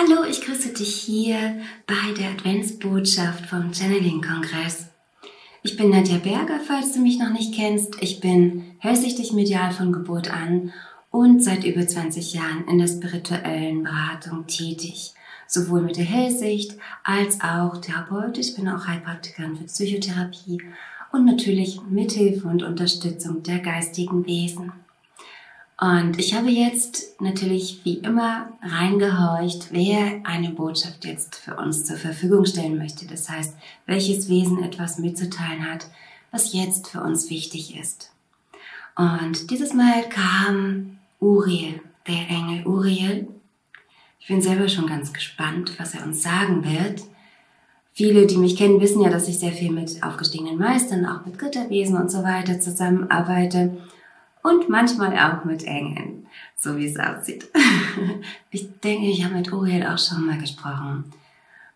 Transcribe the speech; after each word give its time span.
Hallo, 0.00 0.22
ich 0.22 0.42
grüße 0.42 0.74
dich 0.74 0.94
hier 0.94 1.58
bei 1.88 2.14
der 2.16 2.30
Adventsbotschaft 2.30 3.46
vom 3.46 3.74
Channeling-Kongress. 3.74 4.86
Ich 5.64 5.76
bin 5.76 5.90
Nadja 5.90 6.18
Berger, 6.18 6.60
falls 6.64 6.92
du 6.92 7.00
mich 7.00 7.18
noch 7.18 7.32
nicht 7.32 7.52
kennst. 7.52 8.00
Ich 8.00 8.20
bin 8.20 8.76
hellsichtig 8.78 9.32
medial 9.32 9.72
von 9.72 9.92
Geburt 9.92 10.32
an 10.32 10.72
und 11.10 11.42
seit 11.42 11.64
über 11.64 11.84
20 11.84 12.32
Jahren 12.32 12.68
in 12.68 12.78
der 12.78 12.86
spirituellen 12.86 13.82
Beratung 13.82 14.46
tätig. 14.46 15.14
Sowohl 15.48 15.82
mit 15.82 15.96
der 15.96 16.04
Hellsicht 16.04 16.76
als 17.02 17.40
auch 17.40 17.78
therapeutisch. 17.78 18.50
Ich 18.50 18.54
bin 18.54 18.68
auch 18.68 18.86
Heilpraktikerin 18.86 19.56
für 19.56 19.64
Psychotherapie 19.64 20.62
und 21.10 21.24
natürlich 21.24 21.80
mit 21.90 22.12
Hilfe 22.12 22.46
und 22.46 22.62
Unterstützung 22.62 23.42
der 23.42 23.58
geistigen 23.58 24.24
Wesen. 24.24 24.72
Und 25.80 26.18
ich 26.18 26.34
habe 26.34 26.50
jetzt 26.50 27.20
natürlich 27.20 27.82
wie 27.84 27.98
immer 27.98 28.48
reingehorcht, 28.62 29.68
wer 29.70 30.20
eine 30.24 30.50
Botschaft 30.50 31.04
jetzt 31.04 31.36
für 31.36 31.54
uns 31.54 31.84
zur 31.84 31.96
Verfügung 31.96 32.46
stellen 32.46 32.78
möchte. 32.78 33.06
Das 33.06 33.28
heißt, 33.28 33.54
welches 33.86 34.28
Wesen 34.28 34.62
etwas 34.64 34.98
mitzuteilen 34.98 35.70
hat, 35.70 35.86
was 36.32 36.52
jetzt 36.52 36.88
für 36.88 37.00
uns 37.00 37.30
wichtig 37.30 37.78
ist. 37.78 38.10
Und 38.96 39.52
dieses 39.52 39.72
Mal 39.72 40.08
kam 40.08 40.98
Uriel, 41.20 41.80
der 42.08 42.28
Engel 42.28 42.66
Uriel. 42.66 43.28
Ich 44.18 44.26
bin 44.26 44.42
selber 44.42 44.68
schon 44.68 44.88
ganz 44.88 45.12
gespannt, 45.12 45.78
was 45.78 45.94
er 45.94 46.04
uns 46.04 46.22
sagen 46.22 46.64
wird. 46.64 47.04
Viele, 47.92 48.26
die 48.26 48.36
mich 48.36 48.56
kennen, 48.56 48.80
wissen 48.80 49.00
ja, 49.00 49.10
dass 49.10 49.28
ich 49.28 49.38
sehr 49.38 49.52
viel 49.52 49.70
mit 49.70 50.02
aufgestiegenen 50.02 50.58
Meistern, 50.58 51.06
auch 51.06 51.24
mit 51.24 51.38
Götterwesen 51.38 51.96
und 51.96 52.10
so 52.10 52.24
weiter 52.24 52.58
zusammenarbeite 52.58 53.76
und 54.48 54.68
manchmal 54.68 55.16
auch 55.18 55.44
mit 55.44 55.64
Engeln, 55.64 56.26
so 56.56 56.76
wie 56.76 56.86
es 56.86 56.98
aussieht. 56.98 57.48
ich 58.50 58.68
denke, 58.80 59.06
ich 59.06 59.24
habe 59.24 59.34
mit 59.34 59.52
Uriel 59.52 59.86
auch 59.86 59.98
schon 59.98 60.26
mal 60.26 60.38
gesprochen. 60.38 61.04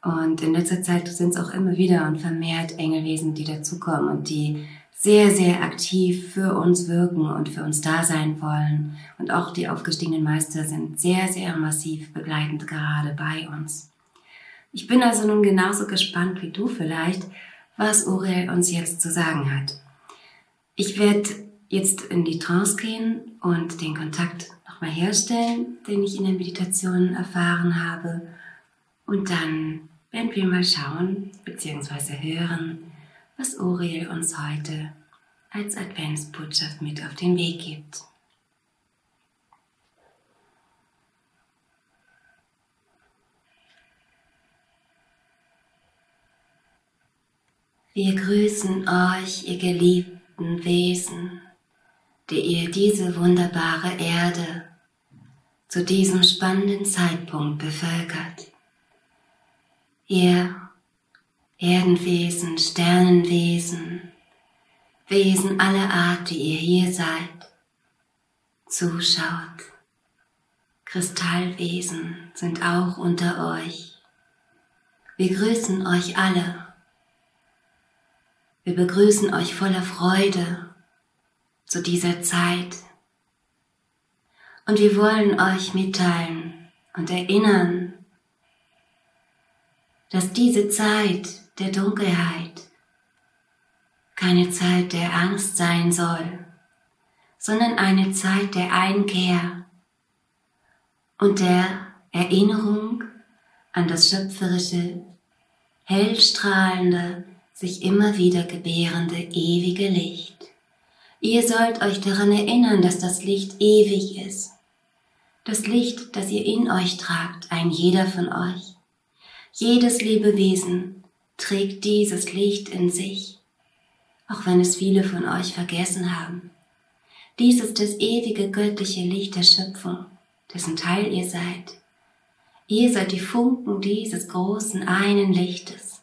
Und 0.02 0.42
in 0.42 0.52
letzter 0.52 0.82
Zeit 0.82 1.06
sind 1.08 1.30
es 1.30 1.36
auch 1.36 1.50
immer 1.54 1.76
wieder 1.76 2.06
und 2.06 2.20
vermehrt 2.20 2.78
Engelwesen, 2.78 3.34
die 3.34 3.44
dazukommen 3.44 4.08
und 4.08 4.28
die 4.28 4.66
sehr, 4.92 5.30
sehr 5.30 5.62
aktiv 5.62 6.32
für 6.32 6.54
uns 6.54 6.88
wirken 6.88 7.26
und 7.26 7.48
für 7.48 7.62
uns 7.62 7.80
da 7.80 8.04
sein 8.04 8.40
wollen. 8.40 8.96
Und 9.18 9.30
auch 9.32 9.52
die 9.52 9.68
aufgestiegenen 9.68 10.22
Meister 10.22 10.64
sind 10.64 11.00
sehr, 11.00 11.28
sehr 11.28 11.56
massiv 11.56 12.12
begleitend 12.12 12.66
gerade 12.66 13.14
bei 13.16 13.48
uns. 13.48 13.90
Ich 14.72 14.86
bin 14.86 15.02
also 15.02 15.26
nun 15.26 15.42
genauso 15.42 15.86
gespannt 15.86 16.40
wie 16.42 16.50
du 16.50 16.66
vielleicht, 16.66 17.24
was 17.76 18.06
Uriel 18.06 18.50
uns 18.50 18.70
jetzt 18.70 19.00
zu 19.00 19.10
sagen 19.10 19.54
hat. 19.54 19.74
Ich 20.76 20.98
werde 20.98 21.28
jetzt 21.72 22.02
in 22.02 22.26
die 22.26 22.38
Trance 22.38 22.76
gehen 22.76 23.38
und 23.40 23.80
den 23.80 23.96
Kontakt 23.96 24.50
nochmal 24.68 24.90
herstellen, 24.90 25.78
den 25.88 26.02
ich 26.02 26.18
in 26.18 26.24
der 26.24 26.34
Meditation 26.34 27.14
erfahren 27.14 27.82
habe. 27.82 28.28
Und 29.06 29.30
dann 29.30 29.88
werden 30.10 30.34
wir 30.34 30.46
mal 30.46 30.64
schauen 30.64 31.30
bzw. 31.46 32.18
hören, 32.20 32.92
was 33.38 33.58
Uriel 33.58 34.08
uns 34.08 34.36
heute 34.38 34.92
als 35.48 35.78
Adventsbotschaft 35.78 36.82
mit 36.82 37.02
auf 37.02 37.14
den 37.14 37.38
Weg 37.38 37.60
gibt. 37.60 38.02
Wir 47.94 48.14
grüßen 48.14 48.86
euch, 48.86 49.48
ihr 49.48 49.58
geliebten 49.58 50.62
Wesen 50.64 51.41
die 52.30 52.40
ihr 52.40 52.70
diese 52.70 53.16
wunderbare 53.16 53.96
Erde 53.98 54.64
zu 55.68 55.84
diesem 55.84 56.22
spannenden 56.22 56.84
Zeitpunkt 56.84 57.58
bevölkert. 57.58 58.52
Ihr 60.06 60.54
Erdenwesen, 61.58 62.58
Sternenwesen, 62.58 64.12
Wesen 65.08 65.60
aller 65.60 65.90
Art, 65.90 66.30
die 66.30 66.38
ihr 66.38 66.58
hier 66.58 66.92
seid, 66.92 67.52
zuschaut. 68.66 69.72
Kristallwesen 70.84 72.32
sind 72.34 72.62
auch 72.62 72.98
unter 72.98 73.56
euch. 73.56 73.98
Wir 75.16 75.34
grüßen 75.34 75.86
euch 75.86 76.18
alle. 76.18 76.66
Wir 78.64 78.74
begrüßen 78.74 79.32
euch 79.34 79.54
voller 79.54 79.82
Freude 79.82 80.71
zu 81.72 81.82
dieser 81.82 82.20
Zeit. 82.20 82.76
Und 84.66 84.78
wir 84.78 84.94
wollen 84.94 85.40
euch 85.40 85.72
mitteilen 85.72 86.70
und 86.92 87.10
erinnern, 87.10 87.94
dass 90.10 90.34
diese 90.34 90.68
Zeit 90.68 91.30
der 91.58 91.72
Dunkelheit 91.72 92.68
keine 94.16 94.50
Zeit 94.50 94.92
der 94.92 95.14
Angst 95.14 95.56
sein 95.56 95.90
soll, 95.92 96.44
sondern 97.38 97.78
eine 97.78 98.12
Zeit 98.12 98.54
der 98.54 98.70
Einkehr 98.70 99.64
und 101.16 101.40
der 101.40 101.86
Erinnerung 102.10 103.02
an 103.72 103.88
das 103.88 104.10
schöpferische, 104.10 105.02
hellstrahlende, 105.84 107.24
sich 107.54 107.82
immer 107.82 108.18
wieder 108.18 108.42
gebärende 108.42 109.16
ewige 109.16 109.88
Licht. 109.88 110.41
Ihr 111.24 111.46
sollt 111.46 111.80
euch 111.82 112.00
daran 112.00 112.32
erinnern, 112.32 112.82
dass 112.82 112.98
das 112.98 113.22
Licht 113.22 113.54
ewig 113.60 114.26
ist. 114.26 114.50
Das 115.44 115.68
Licht, 115.68 116.16
das 116.16 116.28
ihr 116.30 116.44
in 116.44 116.68
euch 116.68 116.96
tragt, 116.96 117.46
ein 117.52 117.70
jeder 117.70 118.06
von 118.06 118.28
euch. 118.28 118.74
Jedes 119.52 120.02
Lebewesen 120.02 121.04
trägt 121.36 121.84
dieses 121.84 122.32
Licht 122.32 122.70
in 122.70 122.90
sich, 122.90 123.38
auch 124.26 124.46
wenn 124.46 124.60
es 124.60 124.74
viele 124.74 125.04
von 125.04 125.24
euch 125.28 125.54
vergessen 125.54 126.18
haben. 126.18 126.50
Dies 127.38 127.62
ist 127.62 127.78
das 127.78 127.94
ewige 128.00 128.50
göttliche 128.50 129.02
Licht 129.02 129.36
der 129.36 129.44
Schöpfung, 129.44 130.06
dessen 130.52 130.74
Teil 130.74 131.12
ihr 131.12 131.30
seid. 131.30 131.72
Ihr 132.66 132.92
seid 132.92 133.12
die 133.12 133.20
Funken 133.20 133.80
dieses 133.80 134.26
großen 134.26 134.88
einen 134.88 135.32
Lichtes, 135.32 136.02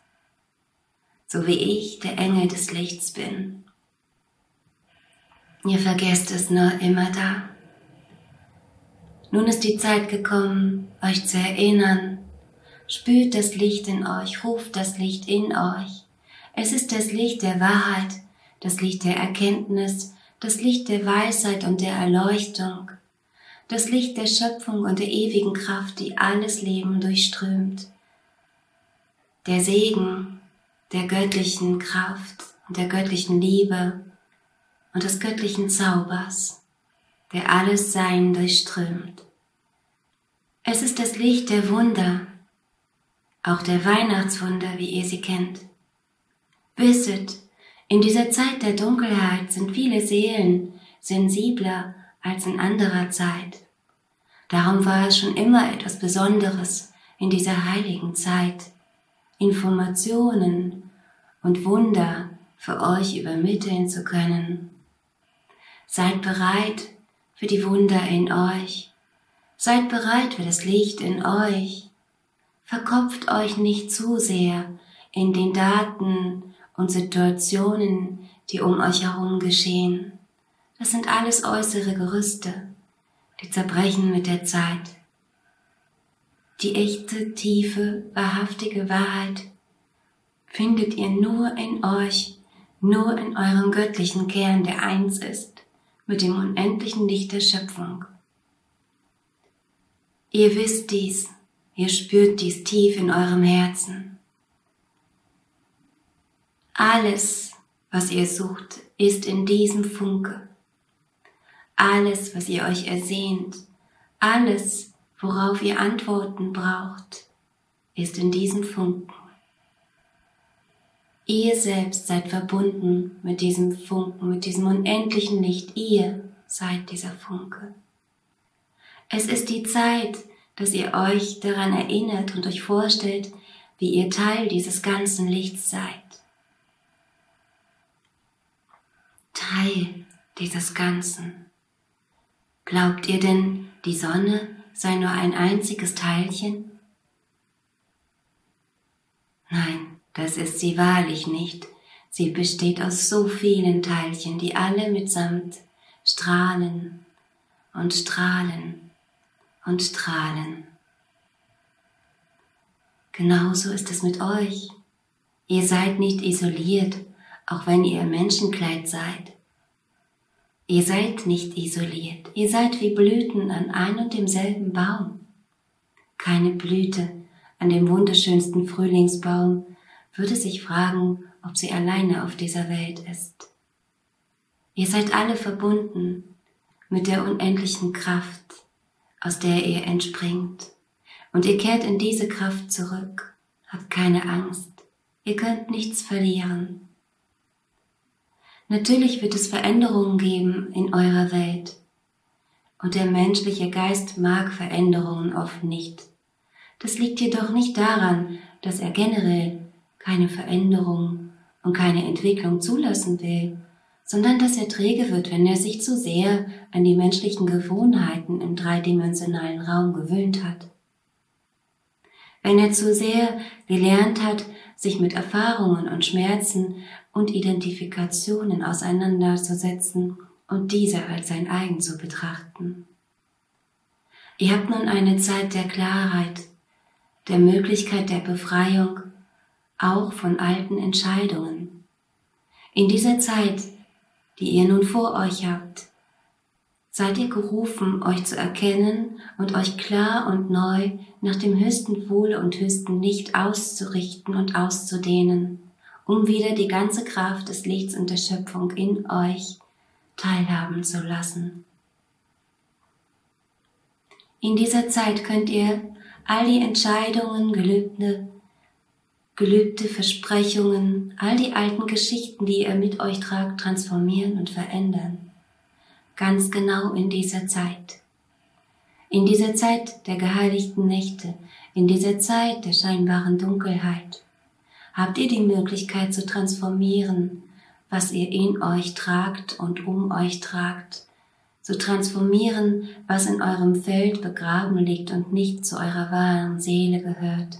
so 1.28 1.46
wie 1.46 1.58
ich 1.58 2.00
der 2.00 2.18
Engel 2.18 2.48
des 2.48 2.72
Lichts 2.72 3.12
bin. 3.12 3.66
Ihr 5.70 5.78
vergesst 5.78 6.32
es 6.32 6.50
nur 6.50 6.82
immer 6.82 7.12
da. 7.12 7.44
Nun 9.30 9.46
ist 9.46 9.64
die 9.64 9.78
Zeit 9.78 10.10
gekommen, 10.10 10.92
euch 11.00 11.28
zu 11.28 11.38
erinnern. 11.38 12.18
Spürt 12.88 13.36
das 13.36 13.54
Licht 13.56 13.88
in 13.88 14.08
euch, 14.08 14.44
ruft 14.44 14.76
das 14.76 14.98
Licht 14.98 15.28
in 15.28 15.56
euch. 15.56 16.06
Es 16.56 16.72
ist 16.72 16.92
das 16.92 17.12
Licht 17.12 17.44
der 17.44 17.60
Wahrheit, 17.60 18.16
das 18.62 18.82
Licht 18.82 19.04
der 19.04 19.18
Erkenntnis, 19.18 20.16
das 20.40 20.60
Licht 20.60 20.90
der 20.90 21.06
Weisheit 21.06 21.64
und 21.64 21.82
der 21.82 21.94
Erleuchtung, 21.94 22.90
das 23.68 23.92
Licht 23.92 24.18
der 24.18 24.26
Schöpfung 24.26 24.86
und 24.86 24.98
der 24.98 25.08
ewigen 25.08 25.54
Kraft, 25.54 26.00
die 26.00 26.18
alles 26.18 26.64
Leben 26.64 27.00
durchströmt. 27.00 27.90
Der 29.46 29.62
Segen 29.62 30.42
der 30.94 31.06
göttlichen 31.06 31.78
Kraft 31.78 32.44
und 32.68 32.78
der 32.78 32.88
göttlichen 32.88 33.40
Liebe 33.40 34.10
und 34.94 35.04
des 35.04 35.20
göttlichen 35.20 35.70
Zaubers, 35.70 36.64
der 37.34 37.52
alles 37.52 37.94
Sein 37.94 38.34
durchströmt. 38.34 39.24
Es 40.64 40.82
ist 40.82 41.00
das 41.00 41.18
Licht 41.18 41.50
der 41.50 41.70
Wunder, 41.70 42.28
auch 43.44 43.62
der 43.62 43.86
Weihnachtswunder, 43.86 44.78
wie 44.78 44.90
ihr 44.90 45.06
sie 45.06 45.22
kennt. 45.22 45.62
Wisset, 46.76 47.38
in 47.88 48.02
dieser 48.02 48.30
Zeit 48.30 48.62
der 48.62 48.74
Dunkelheit 48.74 49.52
sind 49.52 49.72
viele 49.72 50.06
Seelen 50.06 50.74
sensibler 51.00 51.96
als 52.22 52.46
in 52.46 52.60
anderer 52.60 53.10
Zeit. 53.10 53.64
Darum 54.50 54.86
war 54.86 55.08
es 55.08 55.18
schon 55.18 55.36
immer 55.36 55.72
etwas 55.72 56.00
Besonderes 56.00 56.92
in 57.18 57.30
dieser 57.30 57.72
heiligen 57.72 58.16
Zeit, 58.16 58.72
Informationen 59.38 60.92
und 61.42 61.66
Wunder 61.66 62.30
für 62.58 62.82
euch 62.82 63.18
übermitteln 63.18 63.88
zu 63.88 64.04
können. 64.04 64.70
Seid 65.92 66.22
bereit 66.22 66.88
für 67.34 67.48
die 67.48 67.66
Wunder 67.66 68.08
in 68.08 68.32
euch. 68.32 68.92
Seid 69.58 69.90
bereit 69.90 70.36
für 70.36 70.44
das 70.44 70.64
Licht 70.64 71.02
in 71.02 71.26
euch. 71.26 71.90
Verkopft 72.64 73.32
euch 73.32 73.58
nicht 73.58 73.92
zu 73.92 74.20
sehr 74.20 74.70
in 75.12 75.34
den 75.34 75.52
Daten 75.52 76.54
und 76.78 76.92
Situationen, 76.92 78.30
die 78.52 78.62
um 78.62 78.80
euch 78.80 79.02
herum 79.02 79.40
geschehen. 79.40 80.12
Das 80.78 80.92
sind 80.92 81.12
alles 81.12 81.44
äußere 81.44 81.96
Gerüste, 81.96 82.68
die 83.42 83.50
zerbrechen 83.50 84.12
mit 84.12 84.28
der 84.28 84.46
Zeit. 84.46 84.96
Die 86.62 86.76
echte, 86.76 87.34
tiefe, 87.34 88.04
wahrhaftige 88.14 88.90
Wahrheit 88.90 89.42
findet 90.46 90.94
ihr 90.94 91.10
nur 91.10 91.58
in 91.58 91.84
euch, 91.84 92.38
nur 92.80 93.18
in 93.18 93.36
eurem 93.36 93.72
göttlichen 93.72 94.28
Kern, 94.28 94.64
der 94.64 94.84
eins 94.84 95.18
ist 95.18 95.59
mit 96.10 96.24
dem 96.24 96.36
unendlichen 96.36 97.08
Licht 97.08 97.32
der 97.32 97.40
Schöpfung. 97.40 98.04
Ihr 100.32 100.56
wisst 100.56 100.90
dies, 100.90 101.30
Ihr 101.80 101.88
spürt 101.88 102.42
dies 102.42 102.66
tief 102.66 102.98
in 102.98 103.10
eurem 103.10 103.44
Herzen. 103.44 104.20
Alles, 106.74 107.54
was 107.90 108.12
ihr 108.12 108.28
sucht, 108.28 108.82
ist 108.98 109.26
in 109.26 109.46
diesem 109.46 109.86
Funke. 109.86 110.50
Alles, 111.78 112.36
was 112.36 112.50
ihr 112.50 112.66
euch 112.66 112.86
ersehnt, 112.88 113.56
alles, 114.20 114.92
worauf 115.22 115.62
ihr 115.62 115.80
Antworten 115.80 116.52
braucht, 116.52 117.28
ist 117.96 118.18
in 118.18 118.30
diesem 118.30 118.66
Funken. 118.66 119.14
Ihr 121.30 121.56
selbst 121.56 122.08
seid 122.08 122.30
verbunden 122.30 123.20
mit 123.22 123.42
diesem 123.42 123.78
Funken, 123.78 124.32
mit 124.32 124.46
diesem 124.46 124.66
unendlichen 124.66 125.44
Licht. 125.44 125.78
Ihr 125.78 126.28
seid 126.48 126.90
dieser 126.90 127.12
Funke. 127.12 127.76
Es 129.10 129.28
ist 129.28 129.48
die 129.50 129.62
Zeit, 129.62 130.18
dass 130.56 130.74
ihr 130.74 130.92
euch 130.96 131.40
daran 131.40 131.72
erinnert 131.74 132.36
und 132.36 132.48
euch 132.48 132.64
vorstellt, 132.64 133.32
wie 133.78 133.92
ihr 133.92 134.10
Teil 134.10 134.48
dieses 134.48 134.82
ganzen 134.82 135.28
Lichts 135.28 135.70
seid. 135.70 136.02
Teil 139.32 140.08
dieses 140.40 140.74
Ganzen. 140.74 141.46
Glaubt 142.66 143.08
ihr 143.08 143.20
denn, 143.20 143.70
die 143.86 143.96
Sonne 143.96 144.48
sei 144.74 144.96
nur 144.96 145.12
ein 145.12 145.36
einziges 145.36 145.94
Teilchen? 145.94 146.80
Nein, 149.52 149.99
das 150.20 150.38
ist 150.38 150.60
sie 150.60 150.78
wahrlich 150.78 151.28
nicht. 151.28 151.68
Sie 152.10 152.32
besteht 152.32 152.82
aus 152.82 153.10
so 153.10 153.28
vielen 153.28 153.82
Teilchen, 153.82 154.40
die 154.40 154.56
alle 154.56 154.92
mitsamt 154.92 155.58
strahlen 156.06 157.06
und 157.74 157.94
strahlen 157.94 158.92
und 159.66 159.82
strahlen. 159.82 160.64
Genauso 163.12 163.72
ist 163.72 163.92
es 163.92 164.02
mit 164.02 164.22
euch. 164.22 164.70
Ihr 165.48 165.68
seid 165.68 166.00
nicht 166.00 166.22
isoliert, 166.22 166.98
auch 167.46 167.68
wenn 167.68 167.84
ihr 167.84 168.02
im 168.02 168.12
Menschenkleid 168.12 168.88
seid. 168.88 169.34
Ihr 170.68 170.84
seid 170.84 171.26
nicht 171.26 171.58
isoliert, 171.58 172.30
ihr 172.36 172.50
seid 172.50 172.80
wie 172.80 172.94
Blüten 172.94 173.50
an 173.50 173.72
ein 173.72 173.98
und 173.98 174.14
demselben 174.14 174.72
Baum. 174.72 175.22
Keine 176.18 176.52
Blüte 176.52 177.10
an 177.58 177.70
dem 177.70 177.90
wunderschönsten 177.90 178.68
Frühlingsbaum 178.68 179.66
würde 180.20 180.36
sich 180.36 180.62
fragen, 180.62 181.24
ob 181.48 181.58
sie 181.58 181.72
alleine 181.72 182.26
auf 182.26 182.36
dieser 182.36 182.70
Welt 182.70 183.00
ist. 183.10 183.50
Ihr 184.76 184.86
seid 184.86 185.16
alle 185.16 185.36
verbunden 185.36 186.36
mit 186.90 187.08
der 187.08 187.24
unendlichen 187.24 187.94
Kraft, 187.94 188.66
aus 189.22 189.40
der 189.40 189.66
ihr 189.66 189.86
entspringt, 189.86 190.72
und 191.32 191.46
ihr 191.46 191.58
kehrt 191.58 191.84
in 191.84 191.98
diese 191.98 192.28
Kraft 192.28 192.72
zurück. 192.72 193.38
Habt 193.68 193.90
keine 193.90 194.28
Angst, 194.28 194.72
ihr 195.24 195.36
könnt 195.36 195.70
nichts 195.70 196.02
verlieren. 196.02 196.90
Natürlich 198.68 199.22
wird 199.22 199.36
es 199.36 199.48
Veränderungen 199.48 200.18
geben 200.18 200.72
in 200.74 200.94
eurer 200.94 201.32
Welt, 201.32 201.78
und 202.82 202.96
der 202.96 203.06
menschliche 203.06 203.70
Geist 203.70 204.18
mag 204.18 204.52
Veränderungen 204.52 205.34
oft 205.34 205.64
nicht. 205.64 206.04
Das 206.80 206.98
liegt 206.98 207.22
jedoch 207.22 207.52
nicht 207.52 207.78
daran, 207.78 208.40
dass 208.62 208.80
er 208.80 208.92
generell 208.92 209.59
keine 210.00 210.30
Veränderung 210.30 211.32
und 211.62 211.74
keine 211.74 212.06
Entwicklung 212.06 212.62
zulassen 212.62 213.22
will, 213.22 213.58
sondern 214.04 214.40
dass 214.40 214.58
er 214.58 214.68
träge 214.68 215.12
wird, 215.12 215.32
wenn 215.32 215.46
er 215.46 215.56
sich 215.56 215.82
zu 215.82 215.96
sehr 215.96 216.48
an 216.72 216.84
die 216.84 216.96
menschlichen 216.96 217.46
Gewohnheiten 217.46 218.42
im 218.42 218.56
dreidimensionalen 218.56 219.62
Raum 219.62 219.94
gewöhnt 219.94 220.44
hat. 220.44 220.68
Wenn 222.42 222.58
er 222.58 222.72
zu 222.72 222.94
sehr 222.94 223.38
gelernt 223.68 224.24
hat, 224.24 224.46
sich 224.76 225.00
mit 225.00 225.14
Erfahrungen 225.14 225.90
und 225.90 226.06
Schmerzen 226.06 226.78
und 227.12 227.32
Identifikationen 227.32 228.64
auseinanderzusetzen 228.64 230.18
und 230.48 230.72
diese 230.72 231.06
als 231.06 231.28
sein 231.28 231.50
eigen 231.50 231.82
zu 231.82 231.98
betrachten. 231.98 232.88
Ihr 234.38 234.54
habt 234.54 234.70
nun 234.70 234.88
eine 234.88 235.18
Zeit 235.18 235.54
der 235.54 235.68
Klarheit, 235.68 236.42
der 237.28 237.40
Möglichkeit 237.40 238.10
der 238.10 238.20
Befreiung 238.20 239.02
auch 239.80 240.14
von 240.14 240.40
alten 240.40 240.78
Entscheidungen. 240.78 241.86
In 242.74 242.88
dieser 242.88 243.20
Zeit, 243.20 243.64
die 244.40 244.50
ihr 244.50 244.68
nun 244.68 244.84
vor 244.84 245.14
euch 245.14 245.46
habt, 245.46 245.88
seid 246.92 247.18
ihr 247.18 247.30
gerufen, 247.30 248.04
euch 248.04 248.26
zu 248.26 248.36
erkennen 248.36 249.20
und 249.38 249.56
euch 249.56 249.78
klar 249.78 250.28
und 250.28 250.50
neu 250.50 250.92
nach 251.22 251.38
dem 251.38 251.58
höchsten 251.58 252.10
Wohle 252.10 252.40
und 252.42 252.60
höchsten 252.60 253.02
Licht 253.02 253.36
auszurichten 253.36 254.36
und 254.36 254.56
auszudehnen, 254.56 255.64
um 256.06 256.28
wieder 256.28 256.56
die 256.56 256.68
ganze 256.68 257.04
Kraft 257.04 257.50
des 257.50 257.66
Lichts 257.66 257.96
und 257.96 258.10
der 258.10 258.18
Schöpfung 258.18 258.72
in 258.72 259.10
euch 259.10 259.60
teilhaben 260.18 260.84
zu 260.84 261.02
lassen. 261.02 261.64
In 264.42 264.56
dieser 264.56 264.90
Zeit 264.90 265.24
könnt 265.24 265.50
ihr 265.50 265.82
all 266.26 266.46
die 266.46 266.62
Entscheidungen, 266.62 267.52
Gelübde, 267.52 268.28
Gelübde, 269.40 269.86
Versprechungen, 269.86 271.14
all 271.18 271.38
die 271.38 271.54
alten 271.54 271.88
Geschichten, 271.88 272.46
die 272.46 272.64
ihr 272.64 272.76
mit 272.76 273.00
euch 273.00 273.22
tragt, 273.22 273.62
transformieren 273.62 274.38
und 274.38 274.50
verändern. 274.50 275.32
Ganz 276.18 276.52
genau 276.52 276.92
in 276.92 277.10
dieser 277.10 277.48
Zeit. 277.48 278.02
In 279.10 279.26
dieser 279.26 279.56
Zeit 279.56 280.06
der 280.08 280.18
geheiligten 280.18 280.88
Nächte, 280.88 281.36
in 281.74 281.88
dieser 281.88 282.20
Zeit 282.20 282.66
der 282.66 282.74
scheinbaren 282.74 283.38
Dunkelheit, 283.38 284.26
habt 284.94 285.18
ihr 285.18 285.30
die 285.30 285.40
Möglichkeit 285.40 286.14
zu 286.14 286.26
transformieren, 286.26 287.44
was 287.90 288.12
ihr 288.12 288.30
in 288.30 288.62
euch 288.62 288.94
tragt 288.94 289.58
und 289.58 289.88
um 289.88 290.12
euch 290.12 290.42
tragt, 290.42 291.06
zu 291.62 291.78
transformieren, 291.78 292.90
was 293.08 293.26
in 293.26 293.42
eurem 293.42 293.76
Feld 293.76 294.22
begraben 294.22 294.80
liegt 294.80 295.12
und 295.12 295.32
nicht 295.32 295.66
zu 295.66 295.78
eurer 295.78 296.12
wahren 296.12 296.60
Seele 296.60 297.02
gehört 297.02 297.60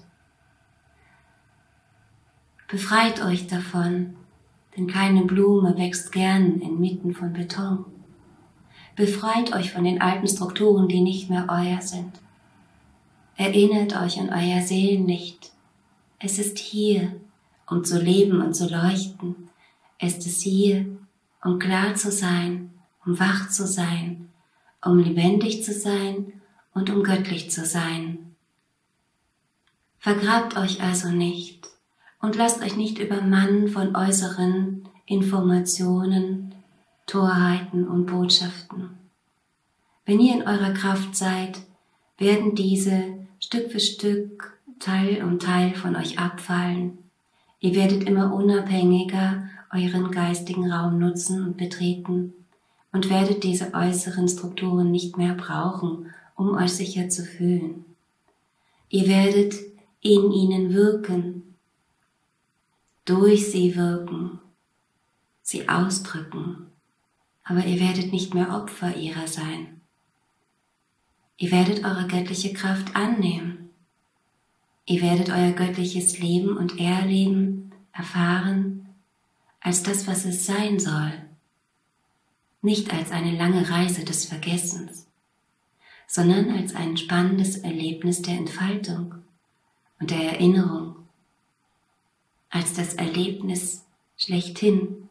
Befreit 2.70 3.24
euch 3.24 3.48
davon, 3.48 4.16
denn 4.78 4.86
keine 4.86 5.24
Blume 5.24 5.76
wächst 5.76 6.12
gern 6.12 6.62
inmitten 6.62 7.16
von 7.16 7.34
Beton. 7.34 7.84
Befreit 8.96 9.54
euch 9.54 9.72
von 9.72 9.84
den 9.84 10.02
alten 10.02 10.28
Strukturen, 10.28 10.88
die 10.88 11.02
nicht 11.02 11.32
mehr 11.32 11.48
euer 11.50 11.82
sind. 11.82 12.20
Erinnert 13.38 14.00
euch 14.00 14.20
an 14.20 14.30
euer 14.30 14.62
Seelenlicht. 14.62 15.52
Es 16.20 16.38
ist 16.38 16.60
hier, 16.60 17.20
um 17.66 17.84
zu 17.84 18.00
leben 18.00 18.40
und 18.40 18.54
zu 18.54 18.70
leuchten. 18.70 19.50
Es 19.98 20.18
ist 20.18 20.42
hier, 20.44 20.86
um 21.44 21.58
klar 21.58 21.96
zu 21.96 22.12
sein, 22.12 22.70
um 23.04 23.20
wach 23.20 23.50
zu 23.50 23.66
sein, 23.66 24.30
um 24.86 25.00
lebendig 25.00 25.64
zu 25.64 25.74
sein 25.74 26.34
und 26.76 26.92
um 26.92 27.02
göttlich 27.02 27.50
zu 27.50 27.66
sein. 27.66 28.36
Vergrabt 29.98 30.56
euch 30.56 30.84
also 30.84 31.10
nicht 31.10 31.69
und 32.22 32.36
lasst 32.36 32.62
euch 32.62 32.76
nicht 32.76 33.00
übermannen 33.00 33.68
von 33.68 33.96
äußeren 33.96 34.84
Informationen, 35.06 36.54
Torheiten 37.06 37.88
und 37.88 38.06
Botschaften. 38.06 38.92
Wenn 40.06 40.20
ihr 40.20 40.36
in 40.36 40.48
eurer 40.48 40.74
Kraft 40.74 41.16
seid, 41.16 41.60
werden 42.18 42.56
diese 42.56 43.04
Stück 43.40 43.72
für 43.72 43.80
Stück, 43.80 44.60
Teil 44.80 45.24
um 45.24 45.40
Teil 45.40 45.74
von 45.76 45.96
euch 45.96 46.20
abfallen. 46.20 46.98
Ihr 47.60 47.76
werdet 47.76 48.04
immer 48.04 48.34
unabhängiger 48.34 49.50
euren 49.72 50.12
geistigen 50.12 50.72
Raum 50.72 51.00
nutzen 51.00 51.46
und 51.46 51.58
betreten 51.58 52.34
und 52.92 53.10
werdet 53.10 53.44
diese 53.44 53.74
äußeren 53.74 54.28
Strukturen 54.28 54.92
nicht 54.92 55.18
mehr 55.18 55.34
brauchen, 55.34 56.12
um 56.36 56.56
euch 56.56 56.74
sicher 56.74 57.10
zu 57.10 57.24
fühlen. 57.24 57.86
Ihr 58.90 59.08
werdet 59.08 59.56
in 60.02 60.32
ihnen 60.32 60.74
wirken 60.74 61.49
durch 63.10 63.52
sie 63.52 63.76
wirken, 63.76 64.40
sie 65.42 65.68
ausdrücken, 65.68 66.68
aber 67.44 67.66
ihr 67.66 67.80
werdet 67.80 68.12
nicht 68.12 68.36
mehr 68.36 68.54
Opfer 68.54 68.96
ihrer 68.96 69.28
sein. 69.28 69.82
Ihr 71.38 71.52
werdet 71.52 71.84
eure 71.84 72.06
göttliche 72.08 72.54
Kraft 72.54 72.96
annehmen. 72.96 73.72
Ihr 74.86 75.02
werdet 75.02 75.30
euer 75.30 75.54
göttliches 75.54 76.20
Leben 76.20 76.56
und 76.56 76.80
Erleben 76.80 77.72
erfahren 77.94 78.90
als 79.60 79.82
das, 79.82 80.08
was 80.08 80.26
es 80.26 80.46
sein 80.46 80.80
soll, 80.80 81.12
nicht 82.62 82.94
als 82.94 83.12
eine 83.12 83.36
lange 83.36 83.70
Reise 83.70 84.06
des 84.06 84.26
Vergessens, 84.26 85.08
sondern 86.08 86.52
als 86.52 86.76
ein 86.76 86.96
spannendes 86.96 87.58
Erlebnis 87.58 88.22
der 88.22 88.36
Entfaltung 88.36 89.16
und 90.00 90.12
der 90.12 90.34
Erinnerung 90.34 90.99
als 92.50 92.74
das 92.74 92.96
Erlebnis 92.96 93.86
schlechthin. 94.18 95.10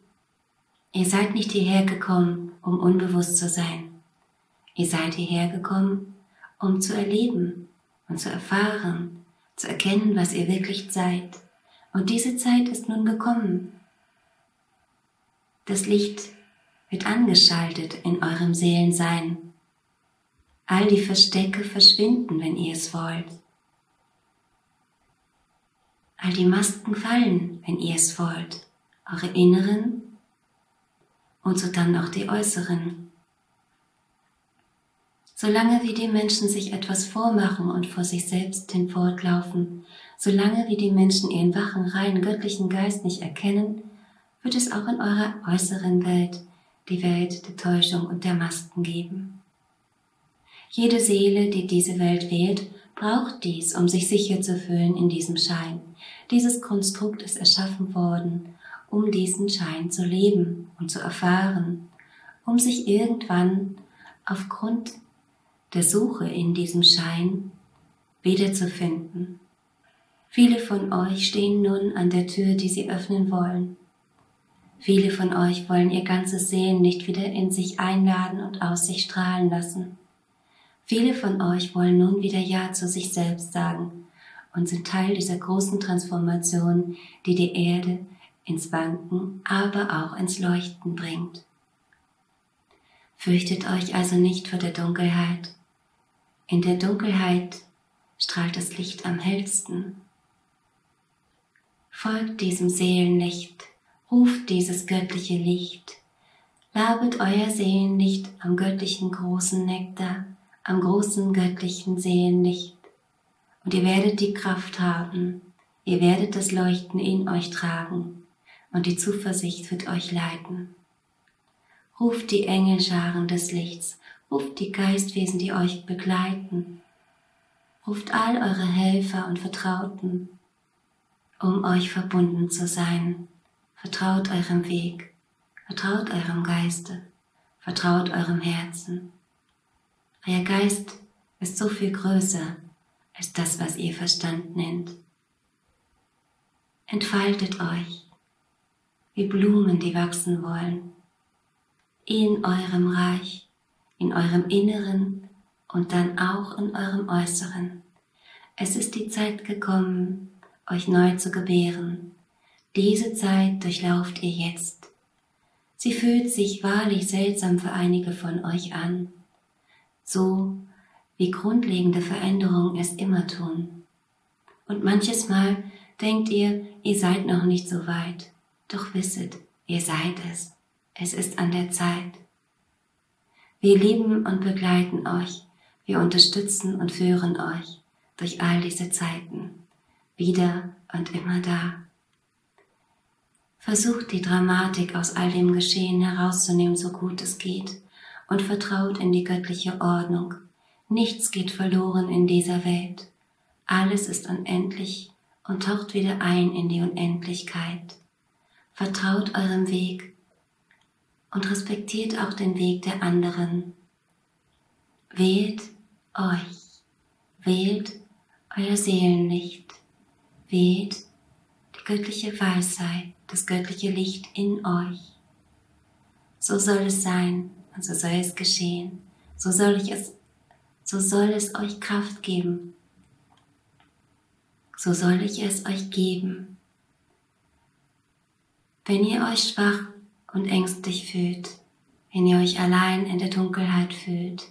Ihr 0.91 1.05
seid 1.05 1.33
nicht 1.33 1.51
hierher 1.51 1.85
gekommen, 1.85 2.53
um 2.61 2.79
unbewusst 2.79 3.37
zu 3.37 3.47
sein. 3.47 4.01
Ihr 4.75 4.87
seid 4.87 5.15
hierher 5.15 5.47
gekommen, 5.49 6.15
um 6.59 6.81
zu 6.81 6.95
erleben 6.95 7.69
und 8.07 8.19
zu 8.19 8.29
erfahren, 8.29 9.25
zu 9.55 9.67
erkennen, 9.67 10.15
was 10.15 10.33
ihr 10.33 10.47
wirklich 10.47 10.91
seid. 10.91 11.39
Und 11.93 12.09
diese 12.09 12.37
Zeit 12.37 12.67
ist 12.69 12.87
nun 12.89 13.05
gekommen. 13.05 13.73
Das 15.65 15.85
Licht 15.85 16.29
wird 16.89 17.05
angeschaltet 17.05 17.95
in 18.03 18.23
eurem 18.23 18.53
Seelensein. 18.53 19.53
All 20.65 20.87
die 20.87 21.01
Verstecke 21.01 21.63
verschwinden, 21.63 22.39
wenn 22.39 22.55
ihr 22.57 22.73
es 22.73 22.93
wollt. 22.93 23.25
All 26.21 26.33
die 26.33 26.45
Masken 26.45 26.95
fallen, 26.95 27.63
wenn 27.65 27.79
ihr 27.79 27.95
es 27.95 28.19
wollt. 28.19 28.65
Eure 29.11 29.27
inneren 29.27 30.17
und 31.43 31.57
so 31.57 31.71
dann 31.71 31.95
auch 31.95 32.09
die 32.09 32.29
äußeren. 32.29 33.11
Solange 35.33 35.81
wie 35.83 35.93
die 35.93 36.09
Menschen 36.09 36.49
sich 36.49 36.73
etwas 36.73 37.05
vormachen 37.05 37.71
und 37.71 37.87
vor 37.87 38.03
sich 38.03 38.27
selbst 38.27 38.69
hinfortlaufen, 38.73 39.85
solange 40.17 40.67
wie 40.67 40.75
die 40.75 40.91
Menschen 40.91 41.31
ihren 41.31 41.55
wachen, 41.55 41.85
reinen, 41.85 42.21
göttlichen 42.21 42.67
Geist 42.67 43.05
nicht 43.05 43.21
erkennen, 43.21 43.83
wird 44.43 44.55
es 44.55 44.71
auch 44.73 44.87
in 44.87 44.99
eurer 44.99 45.35
äußeren 45.47 46.05
Welt 46.05 46.41
die 46.89 47.01
Welt 47.03 47.47
der 47.47 47.55
Täuschung 47.55 48.05
und 48.07 48.25
der 48.25 48.33
Masken 48.33 48.83
geben. 48.83 49.41
Jede 50.69 50.99
Seele, 50.99 51.49
die 51.49 51.67
diese 51.67 51.99
Welt 51.99 52.29
wählt, 52.29 52.67
braucht 52.95 53.43
dies, 53.45 53.75
um 53.75 53.87
sich 53.87 54.09
sicher 54.09 54.41
zu 54.41 54.57
fühlen 54.57 54.97
in 54.97 55.07
diesem 55.07 55.37
Schein. 55.37 55.81
Dieses 56.31 56.61
Konstrukt 56.61 57.23
ist 57.23 57.37
erschaffen 57.37 57.95
worden, 57.95 58.53
um 58.89 59.11
diesen 59.11 59.49
Schein 59.49 59.89
zu 59.89 60.05
leben 60.05 60.69
und 60.79 60.91
zu 60.91 60.99
erfahren, 60.99 61.89
um 62.45 62.59
sich 62.59 62.87
irgendwann 62.87 63.77
aufgrund 64.25 64.91
der 65.73 65.83
Suche 65.83 66.29
in 66.29 66.53
diesem 66.53 66.83
Schein 66.83 67.51
wiederzufinden. 68.21 69.39
Viele 70.29 70.59
von 70.59 70.93
euch 70.93 71.27
stehen 71.27 71.63
nun 71.63 71.97
an 71.97 72.11
der 72.11 72.27
Tür, 72.27 72.53
die 72.53 72.69
sie 72.69 72.89
öffnen 72.89 73.31
wollen. 73.31 73.77
Viele 74.79 75.09
von 75.09 75.35
euch 75.35 75.67
wollen 75.67 75.89
ihr 75.89 76.03
ganzes 76.03 76.49
Sehen 76.49 76.81
nicht 76.81 77.07
wieder 77.07 77.25
in 77.25 77.51
sich 77.51 77.79
einladen 77.79 78.39
und 78.41 78.61
aus 78.61 78.85
sich 78.85 79.01
strahlen 79.01 79.49
lassen. 79.49 79.97
Viele 80.85 81.15
von 81.15 81.41
euch 81.41 81.73
wollen 81.73 81.97
nun 81.97 82.21
wieder 82.21 82.39
Ja 82.39 82.71
zu 82.71 82.87
sich 82.87 83.13
selbst 83.13 83.51
sagen 83.51 83.99
und 84.53 84.67
sind 84.67 84.87
Teil 84.87 85.15
dieser 85.15 85.37
großen 85.37 85.79
Transformation, 85.79 86.97
die 87.25 87.35
die 87.35 87.53
Erde 87.53 87.99
ins 88.45 88.71
Wanken, 88.71 89.41
aber 89.43 89.89
auch 90.03 90.17
ins 90.17 90.39
Leuchten 90.39 90.95
bringt. 90.95 91.43
Fürchtet 93.17 93.69
euch 93.69 93.95
also 93.95 94.15
nicht 94.15 94.47
vor 94.47 94.59
der 94.59 94.71
Dunkelheit, 94.71 95.53
in 96.51 96.63
der 96.63 96.77
Dunkelheit 96.77 97.61
strahlt 98.17 98.57
das 98.57 98.75
Licht 98.79 99.05
am 99.05 99.19
hellsten. 99.19 100.01
Folgt 101.91 102.41
diesem 102.41 102.69
Seelenlicht, 102.69 103.65
ruft 104.09 104.49
dieses 104.49 104.87
göttliche 104.87 105.35
Licht, 105.35 105.97
labet 106.73 107.19
euer 107.19 107.51
Seelenlicht 107.51 108.31
am 108.39 108.57
göttlichen 108.57 109.11
großen 109.11 109.63
Nektar, 109.63 110.25
am 110.63 110.81
großen 110.81 111.33
göttlichen 111.33 111.99
Seelenlicht, 111.99 112.78
und 113.69 113.75
ihr 113.75 113.85
werdet 113.85 114.19
die 114.19 114.33
Kraft 114.33 114.79
haben, 114.79 115.41
ihr 115.85 116.01
werdet 116.01 116.35
das 116.35 116.51
Leuchten 116.51 116.99
in 116.99 117.29
euch 117.29 117.51
tragen, 117.51 118.25
und 118.71 118.87
die 118.87 118.97
Zuversicht 118.97 119.69
wird 119.69 119.87
euch 119.87 120.11
leiten. 120.11 120.73
Ruft 121.99 122.31
die 122.31 122.47
Engelscharen 122.47 123.27
des 123.27 123.51
Lichts, 123.51 123.99
Ruft 124.31 124.59
die 124.59 124.71
Geistwesen, 124.71 125.37
die 125.37 125.53
euch 125.53 125.85
begleiten. 125.85 126.81
Ruft 127.85 128.11
all 128.11 128.37
eure 128.37 128.65
Helfer 128.65 129.27
und 129.27 129.37
Vertrauten, 129.37 130.29
um 131.39 131.63
euch 131.63 131.91
verbunden 131.91 132.49
zu 132.49 132.65
sein. 132.65 133.27
Vertraut 133.75 134.31
eurem 134.31 134.67
Weg, 134.67 135.13
vertraut 135.67 136.09
eurem 136.09 136.43
Geiste, 136.43 137.03
vertraut 137.59 138.09
eurem 138.09 138.41
Herzen. 138.41 139.13
Euer 140.25 140.43
Geist 140.43 140.97
ist 141.39 141.59
so 141.59 141.69
viel 141.69 141.91
größer 141.91 142.55
als 143.19 143.31
das, 143.33 143.59
was 143.59 143.77
ihr 143.77 143.93
Verstand 143.93 144.55
nennt. 144.55 144.89
Entfaltet 146.87 147.59
euch 147.59 148.07
wie 149.13 149.27
Blumen, 149.27 149.79
die 149.79 149.93
wachsen 149.93 150.41
wollen, 150.41 150.93
in 152.05 152.43
eurem 152.43 152.91
Reich 152.91 153.49
in 153.99 154.13
eurem 154.13 154.45
Inneren 154.47 155.29
und 155.71 155.91
dann 155.91 156.17
auch 156.17 156.57
in 156.57 156.75
eurem 156.75 157.07
Äußeren. 157.07 157.83
Es 158.55 158.75
ist 158.75 158.95
die 158.95 159.09
Zeit 159.09 159.45
gekommen, 159.45 160.31
euch 160.67 160.87
neu 160.87 161.15
zu 161.17 161.31
gebären. 161.31 162.13
Diese 162.75 163.13
Zeit 163.13 163.63
durchlauft 163.63 164.23
ihr 164.23 164.31
jetzt. 164.31 164.87
Sie 165.75 165.93
fühlt 165.93 166.31
sich 166.31 166.63
wahrlich 166.63 167.07
seltsam 167.07 167.59
für 167.59 167.71
einige 167.71 168.11
von 168.11 168.43
euch 168.43 168.73
an, 168.73 169.13
so 170.03 170.57
wie 171.19 171.31
grundlegende 171.31 172.01
Veränderungen 172.01 172.79
es 172.79 172.93
immer 172.93 173.27
tun. 173.27 173.83
Und 174.67 174.85
manches 174.85 175.27
Mal 175.27 175.57
denkt 175.99 176.29
ihr, 176.29 176.65
ihr 176.81 176.97
seid 176.97 177.25
noch 177.25 177.43
nicht 177.43 177.67
so 177.67 177.85
weit, 177.85 178.31
doch 178.69 178.93
wisset, 178.93 179.37
ihr 179.67 179.81
seid 179.81 180.15
es. 180.31 180.53
Es 180.93 181.13
ist 181.13 181.37
an 181.37 181.51
der 181.51 181.71
Zeit. 181.71 182.13
Wir 183.59 183.77
lieben 183.77 184.25
und 184.25 184.39
begleiten 184.41 185.05
euch. 185.07 185.43
Wir 185.85 185.99
unterstützen 185.99 186.75
und 186.75 186.93
führen 186.93 187.37
euch 187.37 187.81
durch 188.15 188.41
all 188.41 188.61
diese 188.61 188.89
Zeiten. 188.89 189.63
Wieder 190.15 190.69
und 190.93 191.13
immer 191.13 191.41
da. 191.41 191.73
Versucht 193.57 194.13
die 194.13 194.21
Dramatik 194.21 194.95
aus 194.95 195.17
all 195.17 195.31
dem 195.31 195.51
Geschehen 195.51 196.01
herauszunehmen, 196.01 196.77
so 196.77 196.93
gut 196.93 197.21
es 197.21 197.37
geht, 197.37 197.81
und 198.29 198.41
vertraut 198.41 198.99
in 198.99 199.11
die 199.11 199.25
göttliche 199.25 199.81
Ordnung. 199.81 200.35
Nichts 200.89 201.29
geht 201.29 201.51
verloren 201.51 202.09
in 202.09 202.25
dieser 202.25 202.65
Welt. 202.65 203.11
Alles 203.67 204.09
ist 204.09 204.27
unendlich 204.27 205.11
und 205.47 205.63
taucht 205.63 205.93
wieder 205.93 206.19
ein 206.19 206.55
in 206.55 206.67
die 206.67 206.81
Unendlichkeit. 206.81 207.95
Vertraut 208.73 209.35
eurem 209.37 209.69
Weg 209.69 210.15
und 211.31 211.49
respektiert 211.49 212.17
auch 212.19 212.33
den 212.33 212.57
Weg 212.57 212.81
der 212.81 213.03
anderen. 213.03 213.73
Wählt 215.11 215.61
euch, 216.15 216.81
wählt 217.43 217.99
euer 218.57 218.75
Seelenlicht, 218.75 219.73
wählt 220.47 221.05
die 221.75 221.83
göttliche 221.85 222.39
Weisheit, 222.39 223.13
das 223.27 223.45
göttliche 223.45 223.91
Licht 223.91 224.25
in 224.33 224.65
euch. 224.65 224.99
So 226.39 226.57
soll 226.57 226.87
es 226.87 227.03
sein 227.03 227.51
und 227.75 227.85
so 227.85 227.93
soll 227.93 228.11
es 228.11 228.33
geschehen. 228.33 229.03
So 229.37 229.51
soll 229.51 229.77
ich 229.77 229.91
es, 229.91 230.13
so 230.89 230.99
soll 230.99 231.29
es 231.29 231.53
euch 231.53 231.79
Kraft 231.79 232.23
geben. 232.23 232.73
So 234.75 234.91
soll 234.91 235.21
ich 235.21 235.39
es 235.43 235.67
euch 235.67 235.91
geben. 235.91 236.57
Wenn 238.85 239.03
ihr 239.03 239.21
euch 239.21 239.49
schwach 239.49 239.81
und 240.33 240.47
ängstlich 240.47 241.11
fühlt, 241.11 241.59
wenn 242.11 242.25
ihr 242.25 242.39
euch 242.39 242.59
allein 242.59 243.05
in 243.05 243.19
der 243.19 243.29
Dunkelheit 243.29 243.93
fühlt, 243.93 244.47